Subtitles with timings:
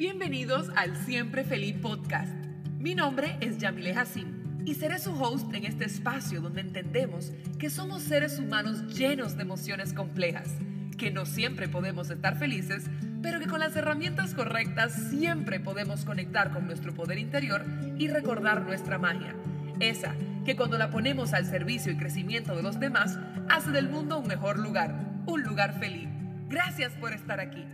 [0.00, 2.32] Bienvenidos al Siempre Feliz Podcast.
[2.78, 7.68] Mi nombre es Yamile Hassim y seré su host en este espacio donde entendemos que
[7.68, 10.48] somos seres humanos llenos de emociones complejas,
[10.96, 12.86] que no siempre podemos estar felices,
[13.20, 17.66] pero que con las herramientas correctas siempre podemos conectar con nuestro poder interior
[17.98, 19.34] y recordar nuestra magia.
[19.80, 20.14] Esa
[20.46, 23.18] que cuando la ponemos al servicio y crecimiento de los demás,
[23.50, 24.94] hace del mundo un mejor lugar,
[25.26, 26.08] un lugar feliz.
[26.48, 27.66] Gracias por estar aquí.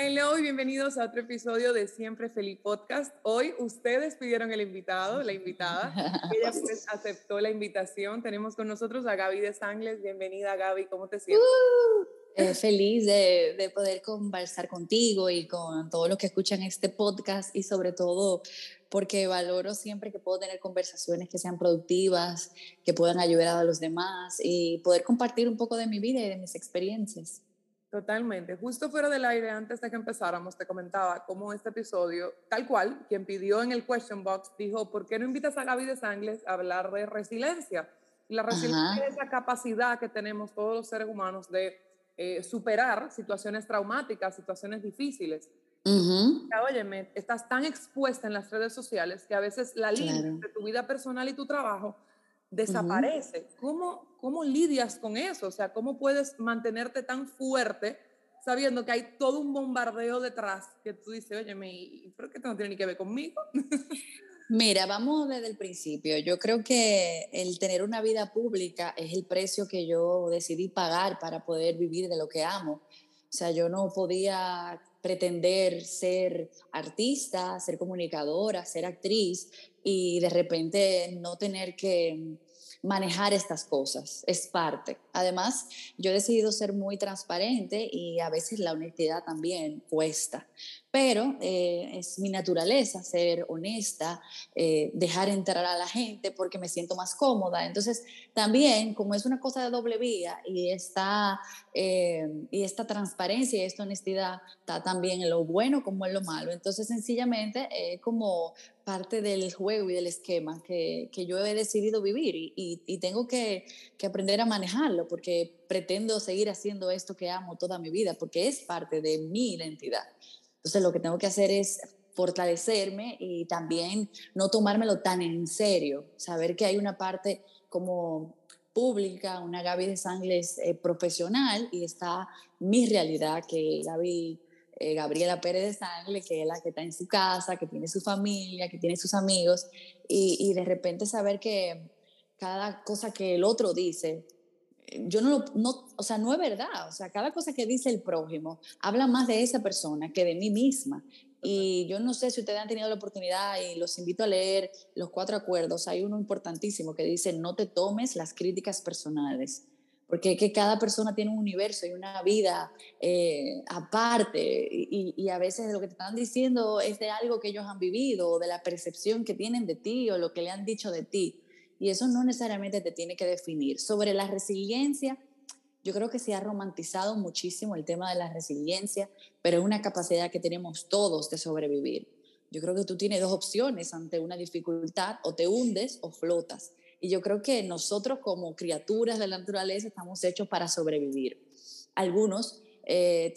[0.00, 3.12] Hello y bienvenidos a otro episodio de Siempre Feliz Podcast.
[3.24, 5.92] Hoy ustedes pidieron el invitado, la invitada.
[6.32, 8.22] Ella pues aceptó la invitación.
[8.22, 10.00] Tenemos con nosotros a Gaby de Sangles.
[10.00, 11.44] Bienvenida Gaby, ¿cómo te sientes?
[11.44, 12.04] Uh,
[12.36, 17.56] eh, feliz de, de, poder conversar contigo y con todos los que escuchan este podcast
[17.56, 18.42] y sobre todo
[18.90, 22.52] porque valoro siempre que puedo tener conversaciones que sean productivas,
[22.84, 26.28] que puedan ayudar a los demás y poder compartir un poco de mi vida y
[26.28, 27.42] de mis experiencias.
[27.90, 28.54] Totalmente.
[28.56, 33.06] Justo fuera del aire, antes de que empezáramos, te comentaba cómo este episodio, tal cual,
[33.08, 36.46] quien pidió en el question box, dijo, ¿por qué no invitas a Gaby de Sangles
[36.46, 37.88] a hablar de resiliencia?
[38.28, 41.80] Y la resiliencia es esa capacidad que tenemos todos los seres humanos de
[42.18, 45.48] eh, superar situaciones traumáticas, situaciones difíciles.
[45.84, 50.50] Uh Óyeme, estás tan expuesta en las redes sociales que a veces la línea entre
[50.50, 51.96] tu vida personal y tu trabajo
[52.50, 53.48] desaparece.
[53.60, 55.48] ¿Cómo, ¿Cómo lidias con eso?
[55.48, 57.98] O sea, ¿cómo puedes mantenerte tan fuerte
[58.44, 62.70] sabiendo que hay todo un bombardeo detrás que tú dices, oye, ¿pero qué no tiene
[62.70, 63.40] ni que ver conmigo?
[64.50, 66.16] Mira, vamos desde el principio.
[66.18, 71.18] Yo creo que el tener una vida pública es el precio que yo decidí pagar
[71.18, 72.80] para poder vivir de lo que amo.
[73.28, 79.50] O sea, yo no podía pretender ser artista, ser comunicadora, ser actriz
[79.82, 82.38] y de repente no tener que
[82.82, 84.98] manejar estas cosas, es parte.
[85.12, 90.46] Además, yo he decidido ser muy transparente y a veces la honestidad también cuesta
[90.90, 94.22] pero eh, es mi naturaleza ser honesta,
[94.54, 97.66] eh, dejar entrar a la gente porque me siento más cómoda.
[97.66, 101.40] Entonces, también, como es una cosa de doble vía y esta,
[101.74, 106.22] eh, y esta transparencia y esta honestidad está también en lo bueno como en lo
[106.22, 106.52] malo.
[106.52, 108.54] Entonces, sencillamente, es como
[108.84, 112.96] parte del juego y del esquema que, que yo he decidido vivir y, y, y
[112.96, 113.66] tengo que,
[113.98, 118.48] que aprender a manejarlo porque pretendo seguir haciendo esto que amo toda mi vida porque
[118.48, 120.08] es parte de mi identidad.
[120.58, 121.80] Entonces lo que tengo que hacer es
[122.12, 128.34] fortalecerme y también no tomármelo tan en serio, saber que hay una parte como
[128.72, 134.40] pública, una Gaby de Sangles eh, profesional y está mi realidad, que Gaby,
[134.78, 137.86] eh, Gabriela Pérez de Sangles, que es la que está en su casa, que tiene
[137.86, 139.66] su familia, que tiene sus amigos,
[140.08, 141.88] y, y de repente saber que
[142.36, 144.26] cada cosa que el otro dice
[145.06, 146.88] yo no, no, o sea, no es verdad.
[146.88, 150.34] O sea, cada cosa que dice el prójimo habla más de esa persona que de
[150.34, 151.04] mí misma.
[151.42, 154.70] Y yo no sé si ustedes han tenido la oportunidad y los invito a leer
[154.94, 155.86] los cuatro acuerdos.
[155.86, 159.64] Hay uno importantísimo que dice, no te tomes las críticas personales.
[160.08, 165.36] Porque que cada persona tiene un universo y una vida eh, aparte y, y, a
[165.36, 168.46] veces lo que te están diciendo es de algo que ellos han vivido o de
[168.46, 171.42] la percepción que tienen de ti o lo que le han dicho de ti
[171.78, 173.78] y eso no necesariamente te tiene que definir.
[173.78, 175.18] Sobre la resiliencia,
[175.84, 179.08] yo creo que se ha romantizado muchísimo el tema de la resiliencia,
[179.42, 182.08] pero es una capacidad que tenemos todos de sobrevivir.
[182.50, 186.72] Yo creo que tú tienes dos opciones ante una dificultad, o te hundes o flotas.
[187.00, 191.46] Y yo creo que nosotros como criaturas de la naturaleza estamos hechos para sobrevivir.
[191.94, 192.60] Algunos
[192.90, 193.34] eh,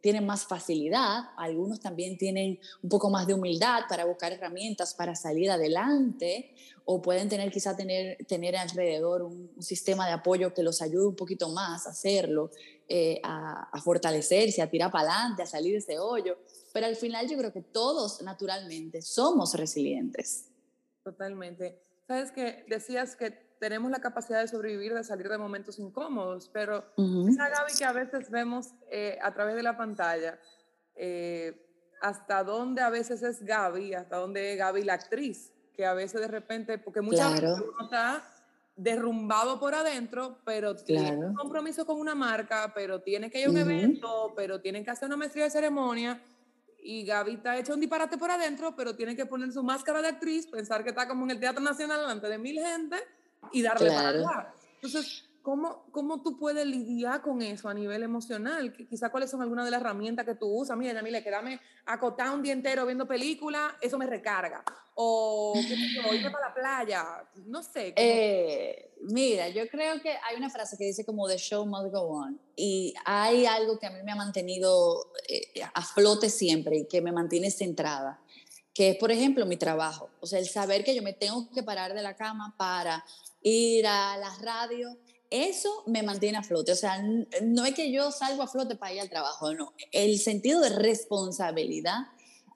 [0.00, 5.14] tienen más facilidad, algunos también tienen un poco más de humildad para buscar herramientas para
[5.14, 6.52] salir adelante
[6.84, 11.14] o pueden tener quizá tener, tener alrededor un, sistema de apoyo que los ayude un
[11.14, 12.50] poquito más a hacerlo,
[12.88, 16.36] eh, a, a, fortalecerse, a tirar para adelante, a salir de ese hoyo.
[16.72, 20.46] Pero al final yo creo que todos naturalmente somos resilientes.
[21.04, 21.78] Totalmente.
[22.08, 26.84] Sabes que decías que tenemos la capacidad de sobrevivir, de salir de momentos incómodos, pero
[27.28, 30.38] esa Gaby que a veces vemos eh, a través de la pantalla,
[30.94, 31.64] eh,
[32.00, 36.20] hasta dónde a veces es Gaby, hasta dónde es Gaby la actriz, que a veces
[36.20, 38.24] de repente, porque muchas veces uno está
[38.76, 43.50] derrumbado por adentro, pero tiene un compromiso con una marca, pero tiene que ir a
[43.50, 46.22] un evento, pero tienen que hacer una maestría de ceremonia,
[46.80, 50.08] y Gaby está hecho un disparate por adentro, pero tiene que poner su máscara de
[50.08, 52.96] actriz, pensar que está como en el Teatro Nacional delante de mil gente
[53.52, 54.54] y darle para allá.
[54.74, 58.72] Entonces, ¿cómo, ¿cómo tú puedes lidiar con eso a nivel emocional?
[58.88, 60.76] Quizá cuáles son algunas de las herramientas que tú usas.
[60.76, 64.62] Mira, Yamile, quedarme acotado un día entero viendo películas, eso me recarga.
[64.94, 65.54] O
[66.12, 67.04] irme para la playa,
[67.46, 67.94] no sé.
[67.96, 72.02] Eh, mira, yo creo que hay una frase que dice como The show must go
[72.02, 72.40] on.
[72.54, 77.00] Y hay algo que a mí me ha mantenido eh, a flote siempre y que
[77.00, 78.20] me mantiene centrada
[78.78, 80.08] que es, por ejemplo, mi trabajo.
[80.20, 83.04] O sea, el saber que yo me tengo que parar de la cama para
[83.42, 84.98] ir a la radio,
[85.30, 86.72] eso me mantiene a flote.
[86.72, 87.02] O sea,
[87.42, 89.72] no es que yo salgo a flote para ir al trabajo, no.
[89.92, 91.98] El sentido de responsabilidad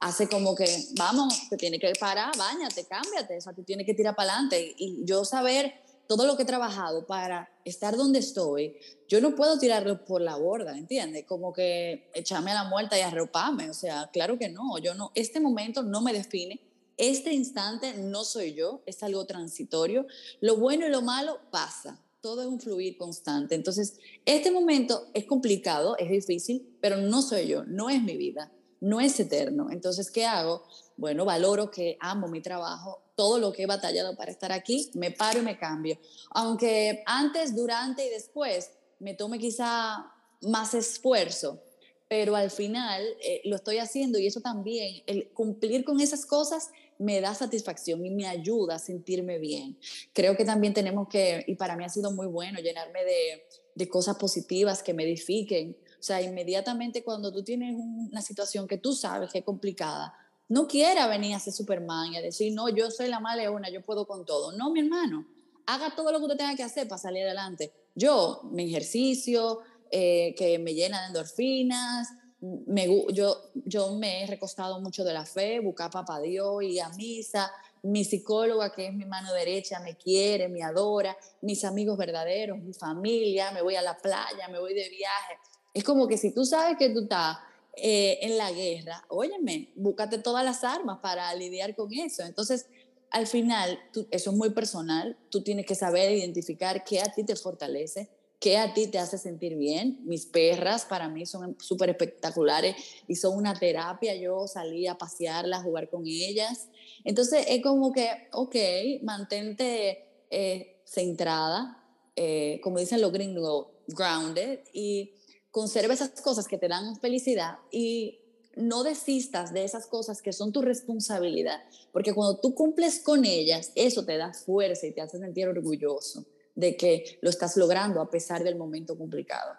[0.01, 3.95] hace como que, vamos, te tiene que parar, bañate, cámbiate, o sea, te tiene que
[3.95, 4.75] tirar para adelante.
[4.77, 5.75] Y yo saber
[6.09, 8.77] todo lo que he trabajado para estar donde estoy,
[9.09, 11.25] yo no puedo tirarlo por la borda, ¿entiendes?
[11.25, 15.13] Como que echarme a la muerta y arroparme, o sea, claro que no, yo no,
[15.15, 16.61] este momento no me define,
[17.03, 20.07] este instante no soy yo, es algo transitorio,
[20.41, 23.57] lo bueno y lo malo pasa, todo es un fluir constante.
[23.57, 28.53] Entonces, este momento es complicado, es difícil, pero no soy yo, no es mi vida,
[28.79, 29.69] no es eterno.
[29.73, 30.63] Entonces, ¿qué hago?
[30.97, 35.11] Bueno, valoro que amo mi trabajo, todo lo que he batallado para estar aquí, me
[35.11, 35.99] paro y me cambio.
[36.31, 38.71] Aunque antes, durante y después
[39.01, 40.07] me tome quizá
[40.43, 41.61] más esfuerzo,
[42.09, 46.71] pero al final eh, lo estoy haciendo y eso también, el cumplir con esas cosas
[47.03, 49.79] me da satisfacción y me ayuda a sentirme bien.
[50.13, 53.45] Creo que también tenemos que, y para mí ha sido muy bueno, llenarme de,
[53.75, 55.77] de cosas positivas que me edifiquen.
[55.99, 60.15] O sea, inmediatamente cuando tú tienes una situación que tú sabes que es complicada,
[60.49, 63.71] no quiera venir a ser Superman y a decir, no, yo soy la más leona,
[63.71, 64.53] yo puedo con todo.
[64.53, 65.27] No, mi hermano,
[65.67, 67.73] haga todo lo que usted tenga que hacer para salir adelante.
[67.95, 69.61] Yo, mi ejercicio,
[69.91, 72.09] eh, que me llena de endorfinas,
[72.43, 76.81] me, yo, yo me he recostado mucho de la fe, buscar a papá Dios y
[76.81, 77.51] a misa.
[77.83, 81.17] Mi psicóloga, que es mi mano derecha, me quiere, me adora.
[81.41, 85.39] Mis amigos verdaderos, mi familia, me voy a la playa, me voy de viaje.
[85.73, 87.39] Es como que si tú sabes que tú estás
[87.77, 92.25] eh, en la guerra, óyeme, búscate todas las armas para lidiar con eso.
[92.25, 92.67] Entonces,
[93.11, 93.79] al final,
[94.11, 98.09] eso es muy personal, tú tienes que saber identificar qué a ti te fortalece,
[98.43, 100.01] qué a ti te hace sentir bien.
[100.03, 102.75] Mis perras para mí son súper espectaculares
[103.07, 104.17] y son una terapia.
[104.17, 106.69] Yo salí a pasearlas, a jugar con ellas.
[107.05, 108.57] Entonces es como que, ok,
[109.03, 111.85] mantente eh, centrada,
[112.17, 115.13] eh, como dicen los gringos, grounded y
[115.53, 118.19] conserva esas cosas que te dan felicidad y
[118.57, 121.63] no desistas de esas cosas que son tu responsabilidad,
[121.93, 126.27] porque cuando tú cumples con ellas, eso te da fuerza y te hace sentir orgulloso
[126.55, 129.57] de que lo estás logrando a pesar del momento complicado.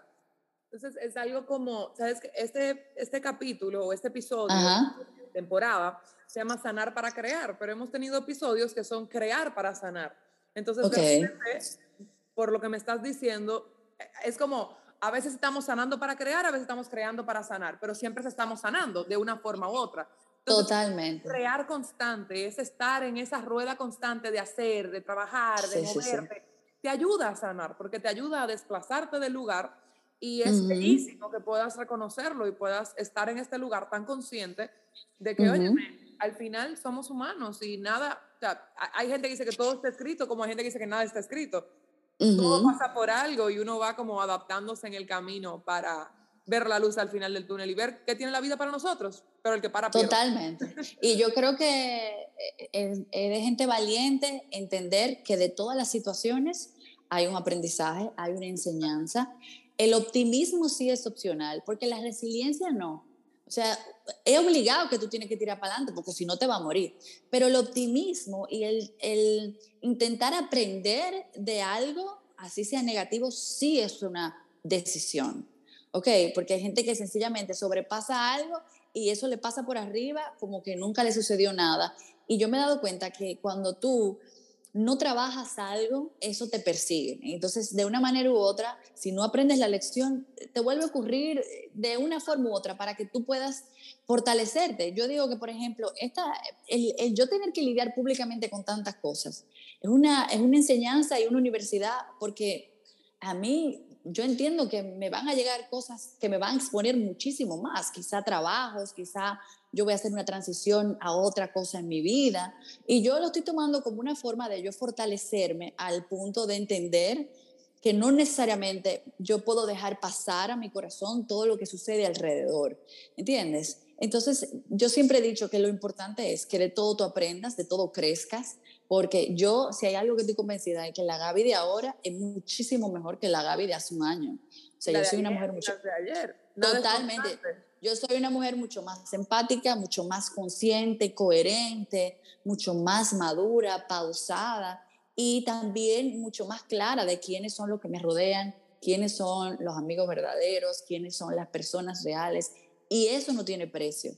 [0.71, 4.55] Entonces es algo como, sabes este, este capítulo o este episodio,
[5.17, 9.75] de temporada, se llama Sanar para Crear, pero hemos tenido episodios que son Crear para
[9.75, 10.15] Sanar.
[10.55, 11.79] Entonces,
[12.33, 13.71] por lo que me estás diciendo,
[14.23, 17.93] es como a veces estamos sanando para crear, a veces estamos creando para sanar, pero
[17.93, 20.07] siempre estamos sanando de una forma u otra.
[20.45, 21.27] Totalmente.
[21.27, 26.52] Crear constante es estar en esa rueda constante de hacer, de trabajar, de moverte.
[26.83, 29.73] Te ayuda a sanar, porque te ayuda a desplazarte del lugar
[30.19, 34.69] y es bellísimo que puedas reconocerlo y puedas estar en este lugar tan consciente
[35.17, 35.73] de que, oye,
[36.19, 39.87] al final somos humanos y nada, o sea, hay gente que dice que todo está
[39.87, 41.65] escrito, como hay gente que dice que nada está escrito.
[42.17, 46.11] Todo pasa por algo y uno va como adaptándose en el camino para
[46.45, 49.23] ver la luz al final del túnel y ver qué tiene la vida para nosotros,
[49.43, 50.73] pero el que para Totalmente.
[51.01, 56.71] Y yo creo que eh, es, de gente valiente entender que de todas las situaciones
[57.09, 59.35] hay un aprendizaje, hay una enseñanza.
[59.77, 63.05] El optimismo sí es opcional, porque la resiliencia no.
[63.45, 63.77] O sea,
[64.23, 66.59] es obligado que tú tienes que tirar para adelante, porque si no te va a
[66.61, 66.95] morir.
[67.29, 74.01] Pero el optimismo y el, el intentar aprender de algo, así sea negativo, sí es
[74.03, 75.49] una decisión.
[75.91, 76.07] ¿Ok?
[76.33, 78.57] Porque hay gente que sencillamente sobrepasa algo
[78.93, 81.95] y eso le pasa por arriba como que nunca le sucedió nada.
[82.27, 84.19] Y yo me he dado cuenta que cuando tú
[84.73, 87.19] no trabajas algo, eso te persigue.
[87.21, 91.43] Entonces, de una manera u otra, si no aprendes la lección, te vuelve a ocurrir
[91.75, 93.65] de una forma u otra para que tú puedas
[94.05, 94.93] fortalecerte.
[94.93, 96.25] Yo digo que, por ejemplo, esta,
[96.67, 99.45] el, yo tener que lidiar públicamente con tantas cosas
[99.79, 102.73] es una, es una enseñanza y una universidad porque
[103.19, 106.97] a mí yo entiendo que me van a llegar cosas que me van a exponer
[106.97, 109.39] muchísimo más, quizá trabajos, quizá
[109.71, 112.55] yo voy a hacer una transición a otra cosa en mi vida.
[112.85, 117.29] Y yo lo estoy tomando como una forma de yo fortalecerme al punto de entender
[117.81, 122.79] que no necesariamente yo puedo dejar pasar a mi corazón todo lo que sucede alrededor.
[123.17, 123.79] ¿Entiendes?
[123.99, 127.65] Entonces, yo siempre he dicho que lo importante es que de todo tú aprendas, de
[127.65, 128.57] todo crezcas,
[128.93, 132.13] porque yo, si hay algo que estoy convencida, es que la Gaby de ahora es
[132.13, 134.33] muchísimo mejor que la Gaby de hace un año.
[134.33, 134.37] O
[134.77, 135.73] sea, yo soy una mujer mucho...
[135.83, 136.35] De ayer.
[136.61, 137.39] Totalmente.
[137.81, 144.87] Yo soy una mujer mucho más empática, mucho más consciente, coherente, mucho más madura, pausada
[145.15, 149.75] y también mucho más clara de quiénes son los que me rodean, quiénes son los
[149.75, 152.51] amigos verdaderos, quiénes son las personas reales.
[152.89, 154.11] Y eso no tiene precio.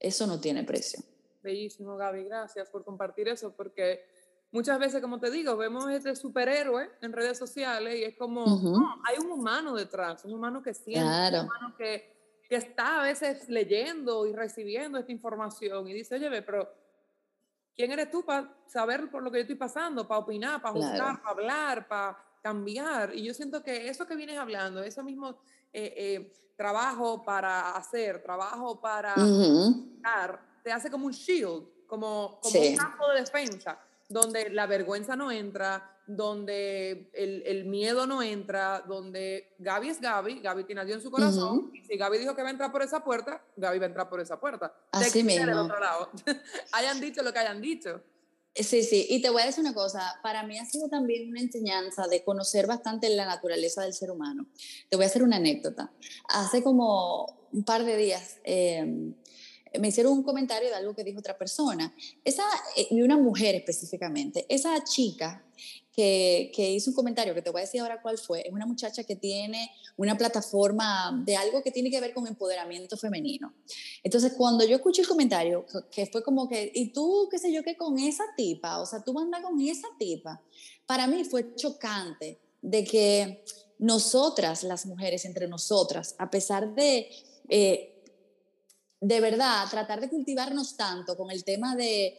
[0.00, 1.04] Eso no tiene precio.
[1.46, 2.24] Bellísimo, Gaby.
[2.24, 4.04] Gracias por compartir eso, porque
[4.50, 8.44] muchas veces, como te digo, vemos este superhéroe en redes sociales y es como,
[9.04, 13.48] hay un humano detrás, un humano que siente, un humano que, que, está a veces
[13.48, 16.68] leyendo y recibiendo esta información y dice, oye, pero
[17.76, 21.22] ¿quién eres tú para saber por lo que yo estoy pasando, para opinar, para juzgar,
[21.22, 23.14] para hablar, para cambiar?
[23.14, 25.38] Y yo siento que eso que vienes hablando, eso mismo
[25.72, 29.14] eh, eh, trabajo para hacer, trabajo para
[30.00, 35.14] dar, te hace como un shield, como, como un campo de defensa donde la vergüenza
[35.14, 40.84] no entra, donde el, el, miedo no entra, donde Gaby es Gaby, Gaby tiene a
[40.84, 43.44] Dios en su corazón, y si Gaby dijo que va a entrar por esa puerta,
[43.56, 44.74] Gaby va a entrar por esa puerta.
[44.90, 45.46] Así mismo.
[45.46, 46.10] Del otro lado.
[46.72, 48.02] hayan dicho lo que hayan dicho.
[48.52, 51.40] Sí, sí, y te voy a decir una cosa, para mí ha sido también una
[51.40, 54.46] enseñanza de conocer bastante la naturaleza del ser humano.
[54.88, 55.92] Te voy a hacer una anécdota.
[56.28, 59.14] Hace como un par de días, eh,
[59.78, 61.94] me hicieron un comentario de algo que dijo otra persona.
[62.24, 62.42] Esa,
[62.76, 65.44] eh, y una mujer específicamente, esa chica
[65.92, 68.66] que, que, hizo un comentario, que te voy a decir ahora cuál fue, es una
[68.66, 73.54] muchacha que tiene una plataforma de algo que tiene que ver con empoderamiento femenino.
[74.02, 77.62] Entonces, cuando yo escuché el comentario, que fue como que, ¿y tú qué sé yo
[77.62, 78.78] qué con esa tipa?
[78.78, 80.42] O sea, tú andas con esa tipa.
[80.84, 83.44] Para mí fue chocante de que
[83.78, 87.08] nosotras, las mujeres, entre nosotras, a pesar de...
[87.48, 87.92] Eh,
[89.00, 92.16] de verdad, tratar de cultivarnos tanto con el tema de,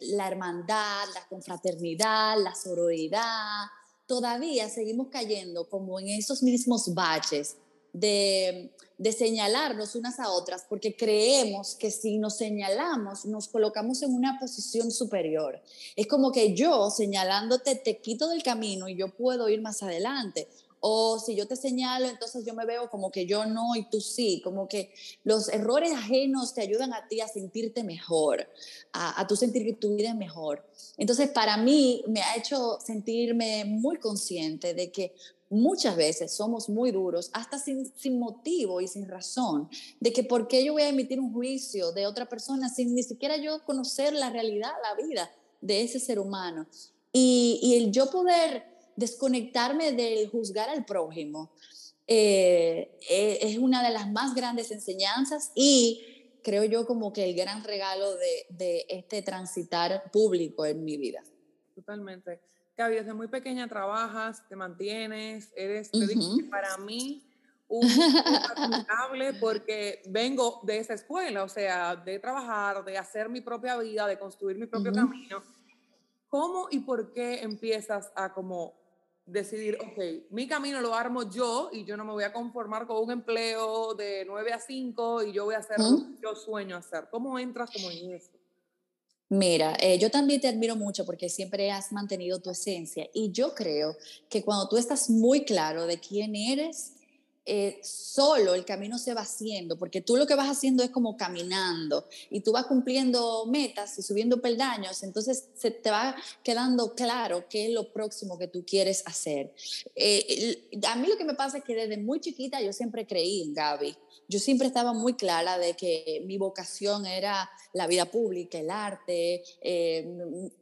[0.00, 3.66] la hermandad, la confraternidad, la sororidad,
[4.06, 7.56] todavía seguimos cayendo como en esos mismos baches
[7.92, 14.14] de, de, señalarnos unas a otras, porque creemos que si nos señalamos, nos colocamos en
[14.14, 15.60] una posición superior.
[15.96, 20.48] Es como que yo señalándote te quito del camino y yo puedo ir más adelante
[20.80, 24.00] o si yo te señalo, entonces yo me veo como que yo no y tú
[24.00, 24.92] sí, como que
[25.24, 28.48] los errores ajenos te ayudan a ti a sentirte mejor,
[28.92, 30.64] a, a tú sentir que tu vida es mejor.
[30.96, 35.14] Entonces, para mí me ha hecho sentirme muy consciente de que
[35.50, 39.68] muchas veces somos muy duros, hasta sin, sin, motivo y sin razón,
[40.00, 43.02] de que por qué yo voy a emitir un juicio de otra persona sin ni
[43.02, 45.30] siquiera yo conocer la realidad, la vida
[45.60, 46.66] de ese ser humano.
[47.12, 51.52] Y, y el yo poder desconectarme del juzgar al prójimo
[52.06, 57.36] eh, eh, es una de las más grandes enseñanzas y creo yo como que el
[57.36, 61.22] gran regalo de, de este transitar público en mi vida.
[61.74, 62.40] Totalmente.
[62.78, 65.90] Gaby, desde muy pequeña trabajas, te mantienes, eres,
[66.50, 67.28] para mí,
[67.66, 67.84] un
[68.56, 74.06] admirable porque vengo de esa escuela, o sea, de trabajar, de hacer mi propia vida,
[74.06, 75.42] de construir mi propio camino.
[76.28, 78.77] ¿Cómo y por qué empiezas a como
[79.30, 83.02] decidir, ok, mi camino lo armo yo y yo no me voy a conformar con
[83.02, 86.76] un empleo de 9 a 5 y yo voy a hacer lo que yo sueño
[86.76, 87.08] hacer.
[87.10, 88.32] ¿Cómo entras como en eso?
[89.30, 93.54] Mira, eh, yo también te admiro mucho porque siempre has mantenido tu esencia y yo
[93.54, 93.94] creo
[94.30, 96.94] que cuando tú estás muy claro de quién eres,
[97.50, 101.16] eh, solo el camino se va haciendo, porque tú lo que vas haciendo es como
[101.16, 107.46] caminando y tú vas cumpliendo metas y subiendo peldaños, entonces se te va quedando claro
[107.48, 109.54] qué es lo próximo que tú quieres hacer.
[109.96, 113.40] Eh, a mí lo que me pasa es que desde muy chiquita yo siempre creí
[113.40, 113.96] en Gaby.
[114.28, 119.42] Yo siempre estaba muy clara de que mi vocación era la vida pública, el arte,
[119.62, 120.06] eh,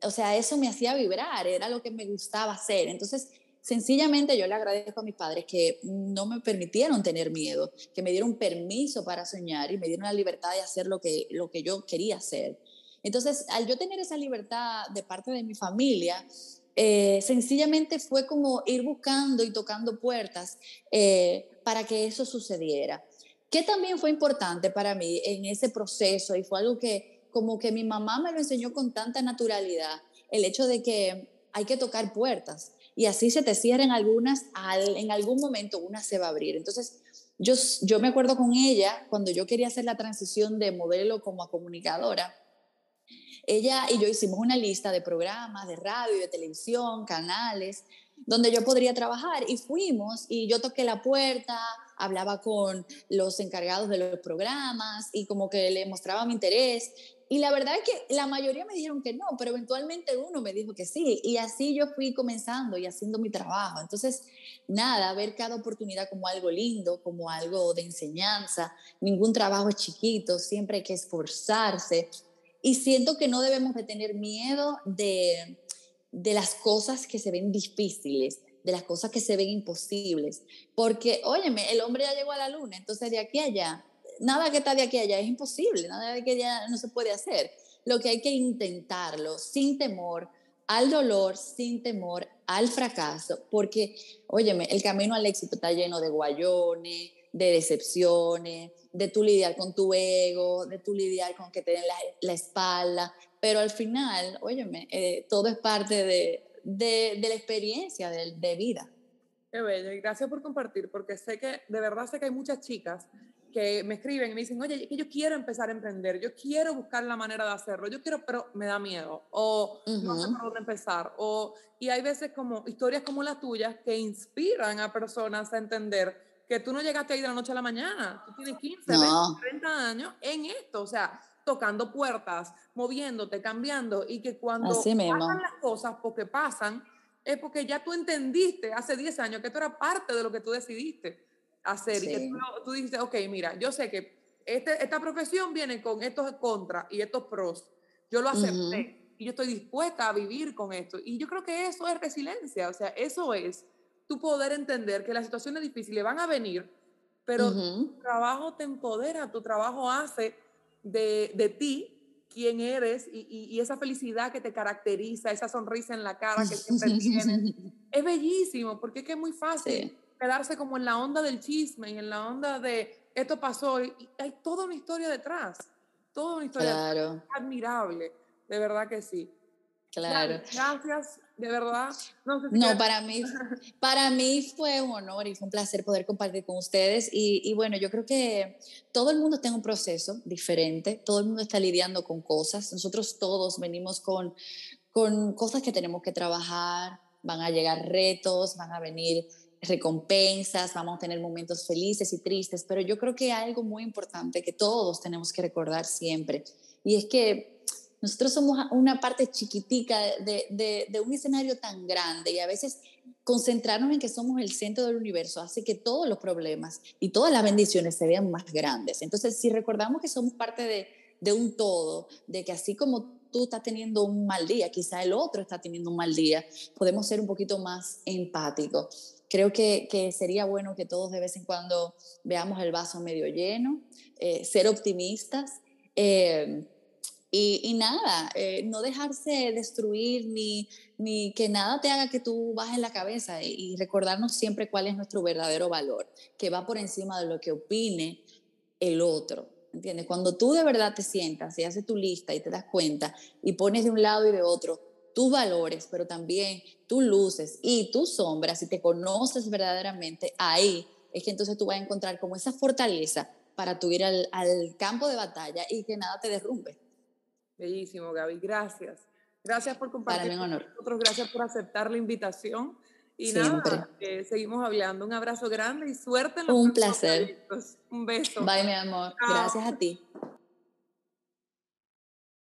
[0.05, 2.87] o sea, eso me hacía vibrar, era lo que me gustaba hacer.
[2.87, 3.29] Entonces,
[3.67, 8.13] Sencillamente yo le agradezco a mis padres que no me permitieron tener miedo, que me
[8.13, 11.65] dieron permiso para soñar y me dieron la libertad de hacer lo que, lo que
[11.65, 12.61] yo quería hacer.
[13.03, 16.25] Entonces, al yo tener esa libertad de parte de mi familia,
[16.77, 20.59] eh, sencillamente fue como ir buscando y tocando puertas
[20.93, 23.05] eh, para que eso sucediera.
[23.51, 27.73] Que también fue importante para mí en ese proceso y fue algo que como que
[27.73, 32.13] mi mamá me lo enseñó con tanta naturalidad, el hecho de que hay que tocar
[32.13, 34.47] puertas y así se te cierren algunas,
[34.97, 36.57] en algún momento una se va a abrir.
[36.57, 37.01] Entonces,
[37.39, 41.43] yo, yo me acuerdo con ella cuando yo quería hacer la transición de modelo como
[41.43, 42.35] a comunicadora.
[43.47, 47.85] Ella y yo hicimos una lista de programas de radio de televisión, canales,
[48.17, 51.61] donde yo podría trabajar y fuimos y yo toqué la puerta
[51.97, 56.93] hablaba con los encargados de los programas y como que le mostraba mi interés.
[57.29, 60.53] Y la verdad es que la mayoría me dijeron que no, pero eventualmente uno me
[60.53, 61.21] dijo que sí.
[61.25, 63.81] Y así yo fui comenzando y haciendo mi trabajo.
[63.81, 64.23] Entonces,
[64.69, 68.73] nada, ver cada oportunidad como algo lindo, como algo de enseñanza.
[69.01, 72.09] Ningún trabajo es chiquito, siempre hay que esforzarse.
[72.63, 75.59] Y siento que no debemos de tener miedo de,
[76.13, 80.43] de las cosas que se ven difíciles, de las cosas que se ven imposibles.
[80.77, 83.85] Porque, óyeme, el hombre ya llegó a la luna, entonces de aquí a allá
[84.21, 87.51] nada que está de aquí allá es imposible, nada que allá no se puede hacer.
[87.85, 90.29] Lo que hay que intentarlo sin temor
[90.67, 93.95] al dolor, sin temor al fracaso, porque,
[94.27, 99.75] óyeme, el camino al éxito está lleno de guayones, de decepciones, de tu lidiar con
[99.75, 101.85] tu ego, de tu lidiar con que te den
[102.23, 108.11] la, espalda, pero al final, óyeme, eh, todo es parte de, de, de la experiencia
[108.11, 108.91] de, de vida.
[109.53, 112.61] Qué bello, y gracias por compartir, porque sé que, de verdad sé que hay muchas
[112.61, 113.07] chicas
[113.53, 116.75] que me escriben y me dicen, oye, que yo quiero empezar a emprender, yo quiero
[116.75, 120.43] buscar la manera de hacerlo, yo quiero, pero me da miedo, o no sé por
[120.43, 125.53] dónde empezar, o, y hay veces como historias como las tuyas que inspiran a personas
[125.53, 128.59] a entender que tú no llegaste ahí de la noche a la mañana, tú tienes
[128.59, 129.09] 15, 20,
[129.41, 135.53] 30 años en esto, o sea, tocando puertas, moviéndote, cambiando, y que cuando pasan las
[135.61, 136.85] cosas, porque pasan,
[137.25, 140.41] es porque ya tú entendiste hace 10 años que esto era parte de lo que
[140.41, 141.26] tú decidiste
[141.67, 142.31] hacer y que
[142.65, 147.01] tú, dices, ok, mira, yo sé que este, esta profesión viene con estos contras y
[147.01, 147.69] estos pros,
[148.11, 150.99] yo lo acepté y yo estoy dispuesta a vivir con esto.
[151.05, 153.65] Y yo creo que eso es resiliencia, o sea, eso es
[154.07, 156.71] tu poder entender que las situaciones difíciles van a venir,
[157.25, 160.37] pero tu trabajo te empodera, tu trabajo hace
[160.85, 166.05] de, de ti quién eres y, y, esa felicidad que te caracteriza, esa sonrisa en
[166.05, 167.27] la cara que siempre tienes.
[167.91, 171.91] es bellísimo, porque es que es muy fácil quedarse como en la onda del chisme
[171.91, 175.59] y en la onda de esto pasó y hay toda una historia detrás,
[176.13, 178.13] toda una historia admirable,
[178.49, 179.31] de verdad que sí.
[179.93, 180.43] Claro.
[180.53, 181.89] Gracias, de verdad.
[182.27, 183.23] No, para, mí,
[183.81, 187.09] para mí fue un honor y fue un placer poder compartir con ustedes.
[187.11, 188.59] Y, y, bueno, yo creo que
[188.93, 192.71] todo el mundo tiene un proceso diferente, todo el mundo está lidiando con cosas.
[192.75, 194.35] Nosotros todos venimos con,
[194.93, 199.27] con cosas que tenemos que trabajar, van a llegar retos, van a venir
[199.69, 203.83] recompensas, vamos a tener momentos felices y tristes, pero yo creo que hay algo muy
[203.83, 206.45] importante que todos tenemos que recordar siempre,
[206.85, 207.57] y es que
[208.01, 212.79] nosotros somos una parte chiquitica de, de, un escenario tan grande y a veces
[213.25, 217.33] concentrarnos en que somos el centro del universo hace que todos los problemas y todas
[217.33, 219.03] las bendiciones se vean más grandes.
[219.03, 220.87] Entonces, si recordamos que somos parte de,
[221.21, 225.13] de un todo, de que así como tú estás teniendo un mal día, quizá el
[225.13, 226.45] otro está teniendo un mal día,
[226.77, 231.37] podemos ser un poquito más empáticos creo que, que, sería bueno que todos de vez
[231.37, 231.95] en cuando
[232.25, 233.83] veamos el vaso medio lleno,
[234.19, 235.61] eh, ser optimistas
[235.95, 236.67] eh,
[237.31, 242.55] y, y, nada, eh, no dejarse destruir ni, ni que nada te haga que tú
[242.55, 246.79] bajes la cabeza y, y, recordarnos siempre cuál es nuestro verdadero valor, que va por
[246.79, 248.23] encima de lo que opine
[248.81, 249.51] el otro.
[249.75, 250.07] ¿Entiendes?
[250.07, 253.53] Cuando tú de verdad te sientas y haces tu lista y te das cuenta y
[253.53, 254.81] pones de un lado y de otro
[255.17, 261.25] tus valores, pero también tus luces y tus sombras, si te conoces verdaderamente, ahí es
[261.25, 265.09] que entonces tú vas a encontrar como esa fortaleza para tu ir al, al campo
[265.09, 266.77] de batalla y que nada te derrumbe.
[267.57, 268.39] Bellísimo, Gaby.
[268.41, 269.09] Gracias.
[269.43, 270.65] Gracias por compartir Para mí un honor.
[270.65, 271.01] con nosotros.
[271.01, 272.77] Gracias por aceptar la invitación.
[273.17, 273.71] Y Siempre.
[273.71, 275.07] nada, eh, seguimos hablando.
[275.07, 277.49] Un abrazo grande y suerte en los Un placer.
[277.91, 278.45] Un beso.
[278.45, 279.15] Bye, mi amor.
[279.27, 279.99] Gracias a ti.